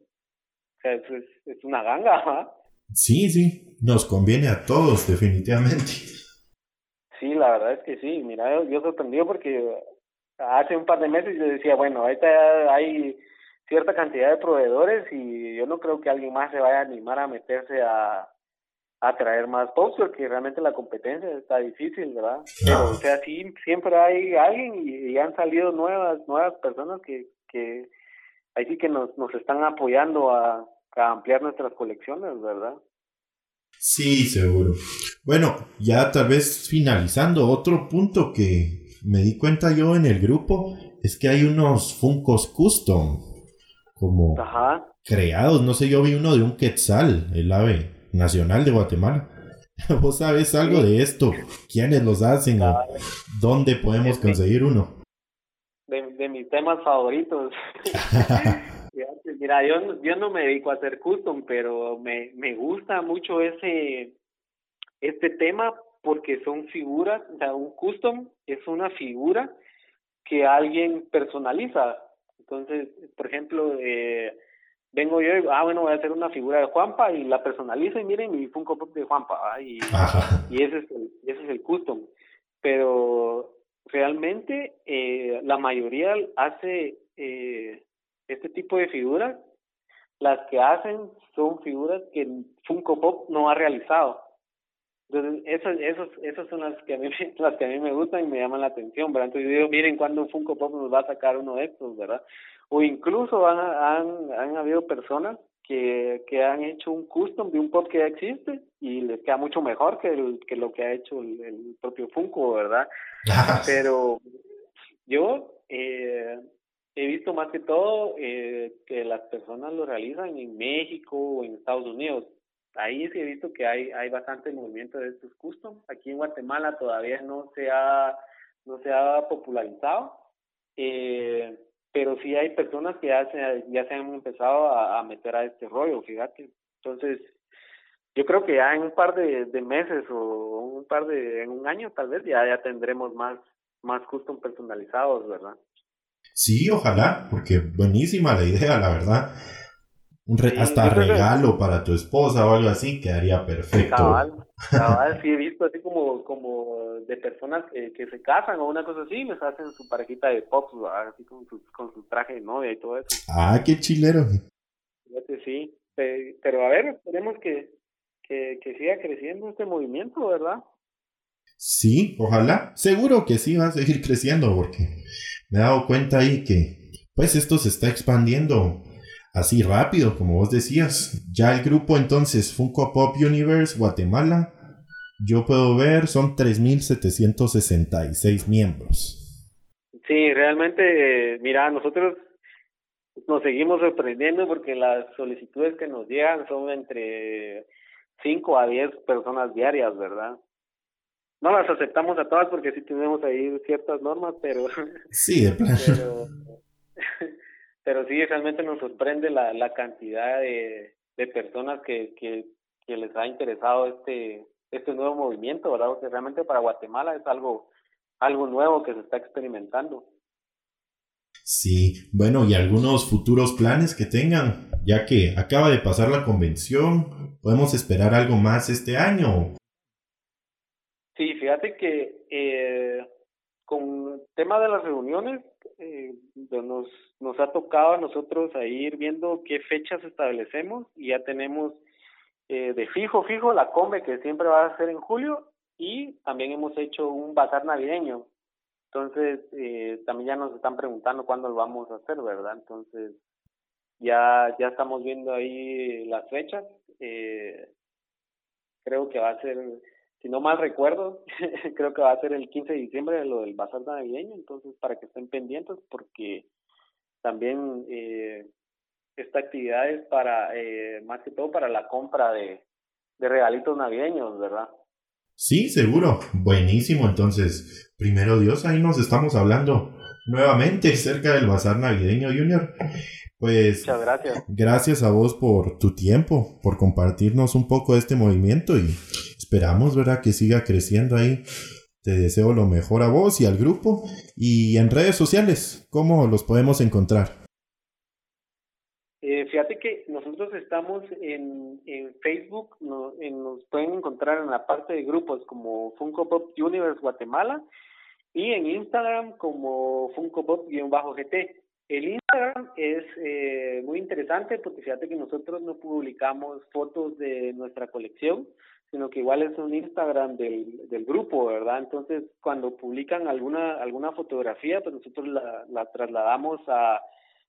o 0.80 0.82
sea, 0.82 0.94
es, 0.94 1.04
es 1.46 1.64
una 1.64 1.84
ganga. 1.84 2.24
¿ah? 2.26 2.52
Sí, 2.92 3.30
sí, 3.30 3.78
nos 3.84 4.06
conviene 4.06 4.48
a 4.48 4.66
todos, 4.66 5.08
definitivamente. 5.08 6.15
Sí, 7.26 7.34
la 7.34 7.52
verdad 7.54 7.74
es 7.74 7.80
que 7.80 7.98
sí. 7.98 8.22
Mira, 8.24 8.64
yo, 8.66 8.82
sorprendido 8.82 9.26
porque 9.26 9.82
hace 10.38 10.78
un 10.78 10.86
par 10.86 11.00
de 11.00 11.08
meses 11.08 11.36
yo 11.36 11.46
decía, 11.46 11.76
bueno, 11.76 12.02
ahorita 12.02 12.72
hay 12.72 13.18
cierta 13.68 13.96
cantidad 13.96 14.30
de 14.30 14.38
proveedores 14.38 15.12
y 15.12 15.56
yo 15.56 15.66
no 15.66 15.80
creo 15.80 16.00
que 16.00 16.12
alguien 16.12 16.34
más 16.34 16.52
se 16.52 16.60
vaya 16.60 16.80
a 16.80 16.82
animar 16.82 17.18
a 17.18 17.28
meterse 17.28 17.82
a, 17.82 18.30
a 19.02 19.18
traer 19.18 19.48
más 19.48 19.72
posts 19.72 19.98
porque 19.98 20.28
realmente 20.28 20.62
la 20.62 20.74
competencia 20.74 21.32
está 21.32 21.58
difícil, 21.58 22.14
¿verdad? 22.14 22.42
Pero, 22.64 22.92
o 22.92 22.94
sea, 22.94 23.18
sí, 23.26 23.52
siempre 23.64 23.98
hay 23.98 24.36
alguien 24.36 24.88
y, 24.88 25.18
han 25.18 25.36
salido 25.36 25.72
nuevas 25.72 26.20
nuevas 26.28 26.54
personas 26.62 27.02
que, 27.02 27.26
que 27.48 27.90
ahí 28.54 28.66
sí 28.66 28.78
que 28.78 28.88
nos, 28.90 29.18
nos 29.18 29.34
están 29.34 29.64
apoyando 29.64 30.30
a, 30.30 30.64
a 30.96 31.12
ampliar 31.12 31.42
nuestras 31.42 31.74
colecciones, 31.74 32.40
¿verdad? 32.40 32.76
Sí, 33.80 34.26
seguro. 34.26 34.74
Bueno, 35.24 35.56
ya 35.80 36.12
tal 36.12 36.28
vez 36.28 36.68
finalizando, 36.68 37.48
otro 37.48 37.88
punto 37.88 38.34
que 38.34 38.86
me 39.04 39.20
di 39.22 39.38
cuenta 39.38 39.72
yo 39.72 39.96
en 39.96 40.06
el 40.06 40.20
grupo 40.20 40.78
es 41.04 41.18
que 41.18 41.30
hay 41.30 41.44
unos 41.44 41.94
Funcos 41.94 42.48
Custom 42.48 43.22
como 43.94 44.36
creados. 45.04 45.62
No 45.62 45.74
sé, 45.74 45.88
yo 45.88 46.02
vi 46.02 46.16
uno 46.16 46.36
de 46.36 46.44
un 46.44 46.58
quetzal, 46.58 47.32
el 47.34 47.52
ave 47.52 47.92
nacional 48.12 48.66
de 48.66 48.72
Guatemala. 48.72 49.30
¿Vos 50.02 50.20
sabes 50.20 50.56
algo 50.56 50.82
de 50.82 51.02
esto? 51.02 51.32
¿Quiénes 51.72 52.04
los 52.04 52.22
hacen? 52.22 52.60
¿Dónde 53.42 53.76
podemos 53.76 54.18
conseguir 54.18 54.64
uno? 54.64 55.04
De, 55.88 56.30
mis 56.30 56.50
temas 56.50 56.84
favoritos. 56.84 57.52
Mira, 59.46 59.62
yo, 59.62 60.02
yo 60.02 60.16
no 60.16 60.32
me 60.32 60.42
dedico 60.42 60.72
a 60.72 60.74
hacer 60.74 60.98
custom, 60.98 61.44
pero 61.44 62.00
me, 62.00 62.32
me 62.34 62.56
gusta 62.56 63.04
mucho 63.04 63.42
ese 63.42 64.10
este 65.02 65.30
tema 65.30 65.72
porque 66.02 66.44
son 66.44 66.66
figuras, 66.70 67.22
o 67.32 67.38
sea, 67.38 67.54
un 67.54 67.70
custom 67.76 68.28
es 68.48 68.68
una 68.68 68.90
figura 68.90 69.52
que 70.24 70.48
alguien 70.48 71.08
personaliza. 71.12 71.96
Entonces, 72.40 72.90
por 73.16 73.28
ejemplo, 73.28 73.78
eh, 73.80 74.36
vengo 74.92 75.22
yo 75.22 75.38
y, 75.38 75.44
ah, 75.52 75.62
bueno, 75.62 75.82
voy 75.82 75.92
a 75.92 75.98
hacer 75.98 76.12
una 76.12 76.32
figura 76.32 76.62
de 76.62 76.66
Juanpa 76.66 77.12
y 77.12 77.24
la 77.26 77.44
personalizo 77.44 78.00
y 78.00 78.04
miren 78.04 78.32
mi 78.32 78.48
Funko 78.48 78.80
Pop 78.80 78.96
de 78.96 79.04
Juanpa, 79.04 79.40
ah, 79.44 79.62
y, 79.62 79.78
y 80.50 80.64
ese, 80.64 80.80
es 80.80 80.90
el, 80.90 81.12
ese 81.22 81.44
es 81.44 81.50
el 81.52 81.62
custom. 81.62 82.02
Pero 82.62 83.52
realmente 83.86 84.74
eh, 84.88 85.40
la 85.44 85.60
mayoría 85.60 86.16
hace 86.36 86.98
eh, 87.16 87.84
este 88.28 88.50
tipo 88.50 88.78
de 88.78 88.88
figuras, 88.88 89.38
las 90.20 90.48
que 90.50 90.60
hacen 90.60 91.10
son 91.36 91.60
figuras 91.62 92.02
que 92.14 92.28
Funko 92.66 93.00
Pop 93.00 93.30
no 93.30 93.50
ha 93.50 93.56
realizado. 93.56 94.22
Entonces, 95.10 95.44
esas, 95.46 95.80
esos, 95.80 96.10
esas 96.24 96.48
son 96.50 96.62
las 96.62 96.82
que, 96.84 96.96
a 96.96 96.98
mí, 96.98 97.10
las 97.38 97.56
que 97.58 97.66
a 97.66 97.68
mí 97.68 97.80
me 97.80 97.94
gustan 97.94 98.24
y 98.24 98.28
me 98.28 98.40
llaman 98.40 98.62
la 98.62 98.68
atención, 98.68 99.14
¿verdad? 99.14 99.28
Entonces 99.28 99.50
yo 99.50 99.58
digo, 99.58 99.70
miren 99.70 99.98
cuándo 99.98 100.28
Funko 100.28 100.56
Pop 100.56 100.74
nos 100.74 100.92
va 100.92 101.00
a 101.00 101.08
sacar 101.08 101.38
uno 101.38 101.56
de 101.56 101.66
estos, 101.66 101.96
¿verdad? 101.98 102.22
O 102.70 102.82
incluso 102.82 103.48
han, 103.48 103.60
han, 103.60 104.32
han 104.32 104.58
habido 104.58 104.88
personas 104.88 105.38
que, 105.68 106.24
que 106.28 106.44
han 106.44 106.64
hecho 106.64 106.92
un 106.92 107.08
custom 107.08 107.52
de 107.52 107.60
un 107.60 107.70
pop 107.70 107.88
que 107.90 108.00
ya 108.00 108.06
existe 108.06 108.62
y 108.80 109.02
les 109.02 109.22
queda 109.22 109.38
mucho 109.38 109.62
mejor 109.62 110.00
que, 110.00 110.10
el, 110.10 110.40
que 110.48 110.56
lo 110.56 110.72
que 110.72 110.84
ha 110.84 110.94
hecho 110.94 111.22
el, 111.22 111.76
propio 111.82 112.08
Funko, 112.10 112.54
¿verdad? 112.54 112.88
Pero 113.66 114.20
yo 115.08 115.62
eh, 115.70 116.40
he 116.96 117.08
visto 117.08 117.34
más 117.34 117.50
que 117.52 117.60
todo 117.60 118.16
eh, 118.18 118.74
que 118.86 119.04
las 119.04 119.22
personas 119.22 119.74
lo 119.74 119.86
realizan 119.86 120.38
en 120.38 120.58
México 120.58 121.18
o 121.18 121.44
en 121.44 121.56
Estados 121.56 121.86
Unidos 121.86 122.26
ahí 122.76 123.08
sí 123.10 123.20
he 123.20 123.26
visto 123.26 123.52
que 123.54 123.66
hay, 123.66 123.92
hay 123.92 124.10
bastante 124.10 124.52
movimiento 124.52 125.00
de 125.00 125.10
estos 125.10 125.34
custom. 125.36 125.80
Aquí 125.88 126.12
en 126.12 126.18
Guatemala 126.18 126.78
todavía 126.78 127.22
no 127.22 127.52
se 127.56 127.70
ha, 127.72 128.18
no 128.66 128.80
se 128.80 128.92
popularizado, 129.30 130.18
eh, 130.78 131.58
pero 131.92 132.18
sí 132.22 132.36
hay 132.36 132.52
personas 132.52 132.98
que 132.98 133.08
ya 133.08 133.30
se, 133.32 133.66
ya 133.70 133.88
se 133.88 133.94
han 133.94 134.14
empezado 134.14 134.70
a, 134.70 135.02
meter 135.04 135.36
a 135.36 135.46
este 135.46 135.68
rollo, 135.68 136.02
fíjate. 136.02 136.50
Entonces, 136.84 137.22
yo 138.16 138.26
creo 138.26 138.46
que 138.46 138.56
ya 138.56 138.74
en 138.74 138.84
un 138.84 138.92
par 138.92 139.16
de, 139.16 139.46
de 139.46 139.62
meses 139.62 140.06
o 140.10 140.60
un 140.76 140.86
par 140.86 141.06
de, 141.06 141.44
en 141.44 141.50
un 141.50 141.68
año 141.68 141.92
tal 141.92 142.10
vez 142.10 142.24
ya, 142.26 142.46
ya 142.46 142.62
tendremos 142.62 143.14
más, 143.14 143.40
más 143.82 144.02
custom 144.04 144.40
personalizados, 144.40 145.28
¿verdad? 145.28 145.56
Sí, 146.34 146.70
ojalá, 146.70 147.28
porque 147.30 147.60
buenísima 147.60 148.34
la 148.34 148.44
idea, 148.44 148.80
la 148.80 148.90
verdad. 148.90 149.32
hasta 150.58 150.90
regalo 150.90 151.58
para 151.58 151.84
tu 151.84 151.94
esposa 151.94 152.46
o 152.46 152.56
algo 152.56 152.70
así 152.70 153.00
quedaría 153.00 153.46
perfecto. 153.46 153.96
Cabal, 153.96 154.34
cabal, 154.70 155.22
sí 155.22 155.30
he 155.30 155.36
visto 155.38 155.66
así 155.66 155.80
como, 155.82 156.24
como 156.24 156.96
de 157.08 157.18
personas 157.18 157.66
que, 157.72 157.94
que 157.94 158.08
se 158.08 158.22
casan 158.22 158.60
o 158.60 158.68
una 158.68 158.84
cosa 158.84 159.04
así, 159.04 159.24
les 159.24 159.42
hacen 159.42 159.72
su 159.72 159.88
parejita 159.88 160.30
de 160.30 160.42
pop, 160.42 160.70
así 161.08 161.24
con 161.26 161.46
su, 161.48 161.64
con 161.72 161.94
su 161.94 162.04
traje 162.08 162.36
de 162.36 162.42
novia 162.42 162.72
y 162.72 162.80
todo 162.80 162.98
eso. 162.98 163.08
Ah, 163.30 163.62
qué 163.66 163.80
chilero. 163.80 164.26
Fíjate, 165.08 165.44
sí, 165.46 165.78
pero 165.96 166.66
a 166.66 166.70
ver, 166.70 166.88
esperemos 166.88 167.38
que, 167.40 167.70
que, 168.24 168.60
que 168.62 168.78
siga 168.78 168.98
creciendo 169.00 169.50
este 169.50 169.66
movimiento, 169.66 170.28
¿verdad? 170.28 170.64
Sí, 171.58 172.16
ojalá. 172.20 172.72
Seguro 172.76 173.26
que 173.26 173.38
sí 173.38 173.58
va 173.58 173.68
a 173.68 173.72
seguir 173.72 174.02
creciendo 174.02 174.56
porque 174.56 175.04
me 175.50 175.60
he 175.60 175.62
dado 175.62 175.86
cuenta 175.88 176.20
ahí 176.20 176.44
que 176.44 176.86
pues 177.16 177.36
esto 177.36 177.58
se 177.58 177.70
está 177.70 177.90
expandiendo 177.90 178.84
así 179.34 179.64
rápido, 179.64 180.18
como 180.18 180.36
vos 180.36 180.52
decías. 180.52 181.26
Ya 181.34 181.56
el 181.56 181.64
grupo 181.64 181.98
entonces 181.98 182.54
Funko 182.54 182.92
Pop 182.94 183.16
Universe 183.18 183.78
Guatemala, 183.78 184.54
yo 185.26 185.46
puedo 185.46 185.78
ver, 185.78 186.08
son 186.08 186.36
3.766 186.36 188.50
miembros. 188.50 189.22
Sí, 190.08 190.34
realmente, 190.34 191.40
mira, 191.42 191.70
nosotros 191.72 192.18
nos 193.28 193.42
seguimos 193.44 193.80
sorprendiendo 193.80 194.46
porque 194.48 194.76
las 194.76 195.06
solicitudes 195.16 195.76
que 195.78 195.88
nos 195.88 196.08
llegan 196.08 196.46
son 196.48 196.70
entre 196.70 197.66
5 198.24 198.60
a 198.60 198.68
10 198.68 198.92
personas 199.08 199.56
diarias, 199.56 199.98
¿verdad? 199.98 200.38
No 201.42 201.52
las 201.52 201.70
aceptamos 201.70 202.18
a 202.18 202.28
todas 202.28 202.48
porque 202.50 202.72
sí 202.72 202.82
tenemos 202.82 203.24
ahí 203.24 203.58
ciertas 203.66 204.02
normas, 204.02 204.36
pero... 204.42 204.68
Sí, 205.12 205.46
de 205.46 205.52
pero, 205.52 206.28
pero 207.84 208.08
sí, 208.08 208.26
realmente 208.26 208.64
nos 208.64 208.80
sorprende 208.80 209.30
la, 209.30 209.54
la 209.54 209.74
cantidad 209.74 210.40
de, 210.40 210.96
de 211.18 211.28
personas 211.28 211.82
que, 211.86 212.16
que, 212.20 212.46
que 212.86 212.98
les 212.98 213.16
ha 213.16 213.28
interesado 213.28 213.88
este 213.88 214.48
este 214.72 214.94
nuevo 214.94 215.16
movimiento, 215.16 215.72
¿verdad? 215.72 215.88
Porque 215.88 216.10
realmente 216.10 216.44
para 216.44 216.60
Guatemala 216.60 217.16
es 217.16 217.26
algo 217.26 217.70
algo 218.20 218.48
nuevo 218.48 218.84
que 218.84 218.94
se 218.94 219.00
está 219.02 219.18
experimentando. 219.18 220.06
Sí, 221.44 222.10
bueno, 222.12 222.46
y 222.46 222.56
algunos 222.56 223.10
futuros 223.10 223.54
planes 223.54 223.94
que 223.94 224.06
tengan, 224.06 224.72
ya 224.86 225.06
que 225.06 225.36
acaba 225.38 225.70
de 225.70 225.80
pasar 225.80 226.10
la 226.10 226.26
convención, 226.26 227.38
¿podemos 227.42 227.74
esperar 227.74 228.16
algo 228.16 228.36
más 228.36 228.70
este 228.70 228.98
año? 228.98 229.54
Fíjate 231.56 231.78
que 231.78 232.26
eh, 232.30 233.08
con 233.66 234.14
el 234.14 234.22
tema 234.36 234.60
de 234.60 234.70
las 234.70 234.84
reuniones, 234.84 235.42
eh, 235.78 236.14
nos, 236.36 236.88
nos 237.20 237.40
ha 237.40 237.52
tocado 237.52 237.94
a 237.94 237.98
nosotros 237.98 238.54
a 238.56 238.66
ir 238.66 238.98
viendo 238.98 239.42
qué 239.46 239.60
fechas 239.62 240.04
establecemos 240.04 240.88
y 240.96 241.08
ya 241.10 241.24
tenemos 241.24 241.74
eh, 242.50 242.74
de 242.74 242.88
fijo, 242.88 243.24
fijo 243.24 243.54
la 243.54 243.72
come 243.72 244.04
que 244.04 244.20
siempre 244.20 244.48
va 244.48 244.66
a 244.66 244.78
ser 244.78 244.90
en 244.90 245.00
julio 245.00 245.48
y 245.78 246.14
también 246.24 246.52
hemos 246.52 246.78
hecho 246.78 247.10
un 247.10 247.34
bazar 247.34 247.66
navideño 247.66 248.26
entonces, 248.96 249.42
eh, 249.52 250.02
también 250.06 250.28
ya 250.28 250.36
nos 250.38 250.56
están 250.56 250.78
preguntando 250.78 251.26
cuándo 251.26 251.50
lo 251.50 251.56
vamos 251.56 251.92
a 251.92 251.96
hacer, 251.96 252.16
¿verdad? 252.22 252.54
Entonces, 252.54 253.12
ya, 254.00 254.56
ya 254.58 254.70
estamos 254.70 255.04
viendo 255.04 255.34
ahí 255.34 256.06
las 256.06 256.30
fechas. 256.30 256.64
Eh, 257.02 257.74
creo 258.86 259.10
que 259.10 259.20
va 259.20 259.32
a 259.32 259.42
ser, 259.42 259.58
si 260.26 260.32
no 260.32 260.42
mal 260.42 260.58
recuerdo, 260.58 261.24
creo 261.76 261.94
que 261.94 262.02
va 262.02 262.14
a 262.14 262.20
ser 262.20 262.34
el 262.34 262.50
15 262.50 262.74
de 262.74 262.80
diciembre 262.80 263.24
lo 263.26 263.42
del 263.42 263.54
bazar 263.54 263.82
navideño. 263.86 264.34
Entonces, 264.34 264.74
para 264.80 264.96
que 265.00 265.06
estén 265.06 265.28
pendientes, 265.28 265.78
porque 265.88 266.48
también 267.22 267.86
eh, 267.92 268.48
esta 269.18 269.38
actividad 269.38 269.88
es 269.88 270.04
para, 270.08 270.50
eh, 270.58 271.02
más 271.06 271.22
que 271.22 271.30
todo, 271.30 271.52
para 271.52 271.70
la 271.70 271.88
compra 271.88 272.32
de, 272.32 272.64
de 273.20 273.30
regalitos 273.30 273.78
navideños, 273.78 274.40
¿verdad? 274.40 274.68
Sí, 275.36 275.70
seguro. 275.70 276.18
Buenísimo. 276.34 277.08
Entonces, 277.08 277.94
primero 277.96 278.40
Dios, 278.40 278.66
ahí 278.66 278.82
nos 278.82 279.00
estamos 279.00 279.36
hablando 279.36 279.96
nuevamente 280.26 280.96
cerca 280.96 281.36
del 281.36 281.46
Bazar 281.46 281.78
Navideño 281.78 282.30
Junior. 282.30 282.74
Pues 283.46 283.82
Muchas 283.82 284.02
gracias. 284.02 284.44
Gracias 284.48 285.04
a 285.04 285.12
vos 285.12 285.36
por 285.36 285.78
tu 285.78 285.94
tiempo, 285.94 286.60
por 286.64 286.78
compartirnos 286.78 287.54
un 287.54 287.68
poco 287.68 287.94
de 287.94 288.00
este 288.00 288.16
movimiento 288.16 288.76
y 288.76 288.88
esperamos, 289.38 289.96
¿verdad? 289.96 290.22
Que 290.22 290.32
siga 290.32 290.64
creciendo 290.64 291.16
ahí. 291.16 291.44
Te 292.02 292.12
deseo 292.12 292.54
lo 292.54 292.66
mejor 292.66 293.04
a 293.04 293.08
vos 293.08 293.40
y 293.42 293.46
al 293.46 293.58
grupo. 293.58 294.04
Y 294.36 294.78
en 294.78 294.90
redes 294.90 295.16
sociales, 295.16 295.88
¿cómo 295.92 296.26
los 296.26 296.44
podemos 296.44 296.82
encontrar? 296.82 297.28
Eh, 299.22 299.46
fíjate 299.52 299.78
que 299.78 300.06
nosotros 300.08 300.52
estamos 300.56 301.04
en, 301.22 301.82
en 301.86 302.16
Facebook, 302.24 302.78
no, 302.80 303.14
en, 303.20 303.44
nos 303.44 303.64
pueden 303.66 303.94
encontrar 303.94 304.42
en 304.42 304.50
la 304.50 304.66
parte 304.66 304.94
de 304.94 305.04
grupos 305.04 305.46
como 305.46 305.94
Funko 305.98 306.28
Pop 306.28 306.54
Universe 306.58 307.00
Guatemala 307.00 307.64
y 308.34 308.52
en 308.54 308.66
Instagram 308.66 309.38
como 309.38 310.10
Funko 310.16 310.46
Pop-GT. 310.46 311.65
El 311.88 312.06
Instagram 312.06 312.72
es 312.76 313.06
eh, 313.18 313.82
muy 313.86 314.00
interesante 314.00 314.58
porque 314.60 314.82
fíjate 314.82 315.08
que 315.08 315.16
nosotros 315.16 315.62
no 315.62 315.76
publicamos 315.76 316.62
fotos 316.72 317.18
de 317.18 317.54
nuestra 317.54 317.88
colección, 317.88 318.48
sino 318.92 319.10
que 319.10 319.20
igual 319.20 319.44
es 319.44 319.58
un 319.58 319.74
Instagram 319.74 320.38
del, 320.38 320.90
del 320.90 321.06
grupo, 321.06 321.46
¿verdad? 321.46 321.80
Entonces, 321.80 322.24
cuando 322.42 322.76
publican 322.76 323.28
alguna 323.28 323.76
alguna 323.76 324.12
fotografía, 324.14 324.82
pues 324.82 324.96
nosotros 324.96 325.28
la, 325.28 325.66
la 325.70 325.92
trasladamos 325.92 326.62
a 326.68 327.02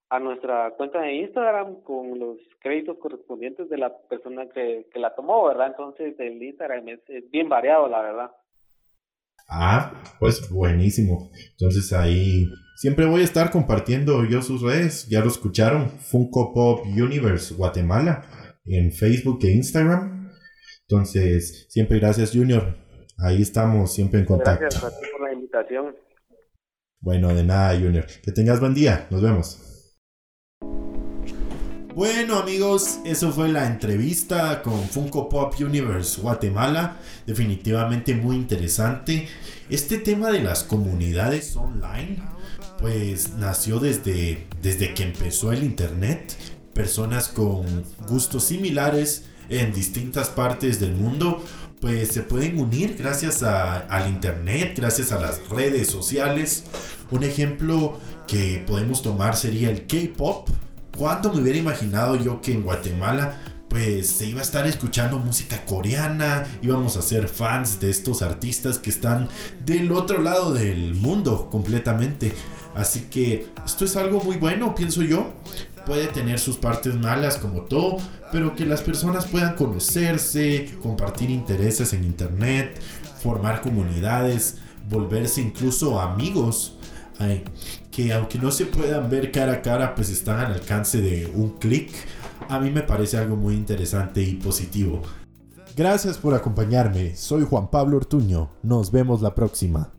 a 0.09 0.21
nuestra 0.21 0.71
cuenta 0.73 1.01
de 1.01 1.15
Instagram 1.15 1.83
con 1.83 2.19
los 2.19 2.39
créditos 2.61 2.99
correspondientes 2.99 3.69
de 3.69 3.79
la 3.79 3.97
persona 4.09 4.49
que, 4.49 4.87
que 4.93 4.99
la 5.01 5.15
tomó, 5.15 5.47
¿verdad? 5.47 5.69
Entonces 5.69 6.19
el 6.21 6.43
Instagram 6.43 6.89
es, 6.89 7.31
bien 7.31 7.49
variado, 7.49 7.89
la 7.89 8.03
verdad. 8.03 8.31
Ah, 9.49 10.03
pues 10.19 10.49
buenísimo. 10.51 11.31
Entonces 11.53 11.93
ahí 11.93 12.51
siempre 12.77 13.07
voy 13.07 13.23
a 13.23 13.25
estar 13.25 13.51
compartiendo 13.51 14.25
yo 14.25 14.43
sus 14.43 14.63
redes. 14.63 15.07
Ya 15.09 15.21
lo 15.21 15.29
escucharon, 15.29 15.91
Funko 15.91 16.53
Pop 16.53 16.87
Universe 16.87 17.55
Guatemala 17.55 18.25
en 18.65 18.93
Facebook 18.93 19.41
e 19.43 19.53
Instagram. 19.53 20.31
Entonces, 20.89 21.67
siempre 21.69 21.99
gracias 21.99 22.33
Junior. 22.33 22.77
Ahí 23.19 23.43
estamos 23.43 23.93
siempre 23.93 24.21
en 24.21 24.27
contacto. 24.27 24.61
Gracias 24.61 24.85
a 24.85 24.91
ti 24.91 25.07
por 25.11 25.29
la 25.29 25.33
invitación. 25.33 25.97
Bueno, 27.01 27.35
de 27.35 27.45
nada 27.45 27.75
Junior. 27.75 28.07
Que 28.23 28.33
tengas 28.33 28.61
buen 28.61 28.75
día. 28.75 29.07
Nos 29.11 29.23
vemos. 29.23 29.66
Bueno 31.97 32.37
amigos, 32.37 32.99
eso 33.07 33.33
fue 33.33 33.49
la 33.49 33.67
entrevista 33.67 34.61
con 34.61 34.87
Funko 34.87 35.31
Pop 35.31 35.55
Universe 35.59 36.21
Guatemala. 36.21 36.99
Definitivamente 37.27 38.15
muy 38.15 38.37
interesante. 38.37 39.27
Este 39.71 39.97
tema 39.97 40.31
de 40.31 40.43
las 40.43 40.63
comunidades 40.63 41.57
online, 41.57 42.19
pues 42.81 43.31
nació 43.39 43.79
desde, 43.79 44.47
desde 44.61 44.93
que 44.93 45.05
empezó 45.05 45.53
el 45.53 45.65
Internet. 45.65 46.37
Personas 46.75 47.29
con 47.29 47.65
gustos 48.07 48.45
similares 48.45 49.25
en 49.49 49.73
distintas 49.73 50.29
partes 50.29 50.79
del 50.79 50.93
mundo, 50.93 51.43
pues 51.81 52.09
se 52.09 52.21
pueden 52.21 52.59
unir 52.59 52.97
gracias 52.99 53.43
al 53.43 54.07
Internet, 54.07 54.75
gracias 54.77 55.13
a 55.13 55.19
las 55.19 55.49
redes 55.49 55.89
sociales. 55.89 56.65
Un 57.11 57.25
ejemplo 57.25 57.99
que 58.29 58.63
podemos 58.67 59.01
tomar 59.01 59.35
sería 59.35 59.71
el 59.71 59.87
K-Pop 59.87 60.51
¿Cuándo 60.97 61.33
me 61.33 61.43
hubiera 61.43 61.59
imaginado 61.59 62.17
yo 62.17 62.41
que 62.41 62.53
en 62.53 62.63
Guatemala 62.63 63.37
pues 63.69 64.09
se 64.09 64.27
iba 64.27 64.41
a 64.41 64.43
estar 64.43 64.67
escuchando 64.67 65.19
música 65.19 65.65
coreana, 65.67 66.47
íbamos 66.63 66.97
a 66.97 67.03
ser 67.03 67.29
fans 67.29 67.81
de 67.81 67.91
estos 67.91 68.23
artistas 68.23 68.79
que 68.79 68.91
están 68.91 69.29
del 69.65 69.93
otro 69.93 70.23
lado 70.23 70.55
del 70.55 70.95
mundo 70.95 71.51
completamente. 71.51 72.33
Así 72.75 73.09
que 73.11 73.49
esto 73.67 73.85
es 73.85 73.97
algo 73.97 74.21
muy 74.23 74.37
bueno, 74.37 74.75
pienso 74.75 75.03
yo. 75.03 75.33
Puede 75.85 76.07
tener 76.07 76.39
sus 76.39 76.57
partes 76.57 76.95
malas 76.95 77.37
como 77.37 77.63
todo, 77.63 77.99
pero 78.33 78.55
que 78.57 78.65
las 78.65 78.83
personas 78.83 79.27
puedan 79.27 79.55
conocerse, 79.55 80.75
compartir 80.83 81.31
intereses 81.31 81.93
en 81.93 82.05
internet, 82.05 82.81
formar 83.23 83.61
comunidades, 83.61 84.57
volverse 84.89 85.41
incluso 85.43 86.01
amigos 86.01 86.77
que 87.97 88.13
aunque 88.13 88.39
no 88.39 88.51
se 88.51 88.67
puedan 88.67 89.09
ver 89.09 89.33
cara 89.33 89.55
a 89.55 89.63
cara, 89.63 89.95
pues 89.95 90.11
están 90.11 90.39
al 90.39 90.53
alcance 90.53 91.01
de 91.01 91.33
un 91.35 91.53
clic. 91.53 91.91
A 92.51 92.61
mí 92.61 92.71
me 92.71 92.83
parece 92.83 93.17
algo 93.17 93.37
muy 93.37 93.55
interesante 93.55 94.21
y 94.21 94.35
positivo. 94.35 95.01
Gracias 95.75 96.19
por 96.19 96.35
acompañarme. 96.35 97.17
Soy 97.17 97.45
Juan 97.45 97.71
Pablo 97.71 97.97
Ortuño. 97.97 98.51
Nos 98.63 98.91
vemos 98.91 99.23
la 99.23 99.35
próxima. 99.35 99.96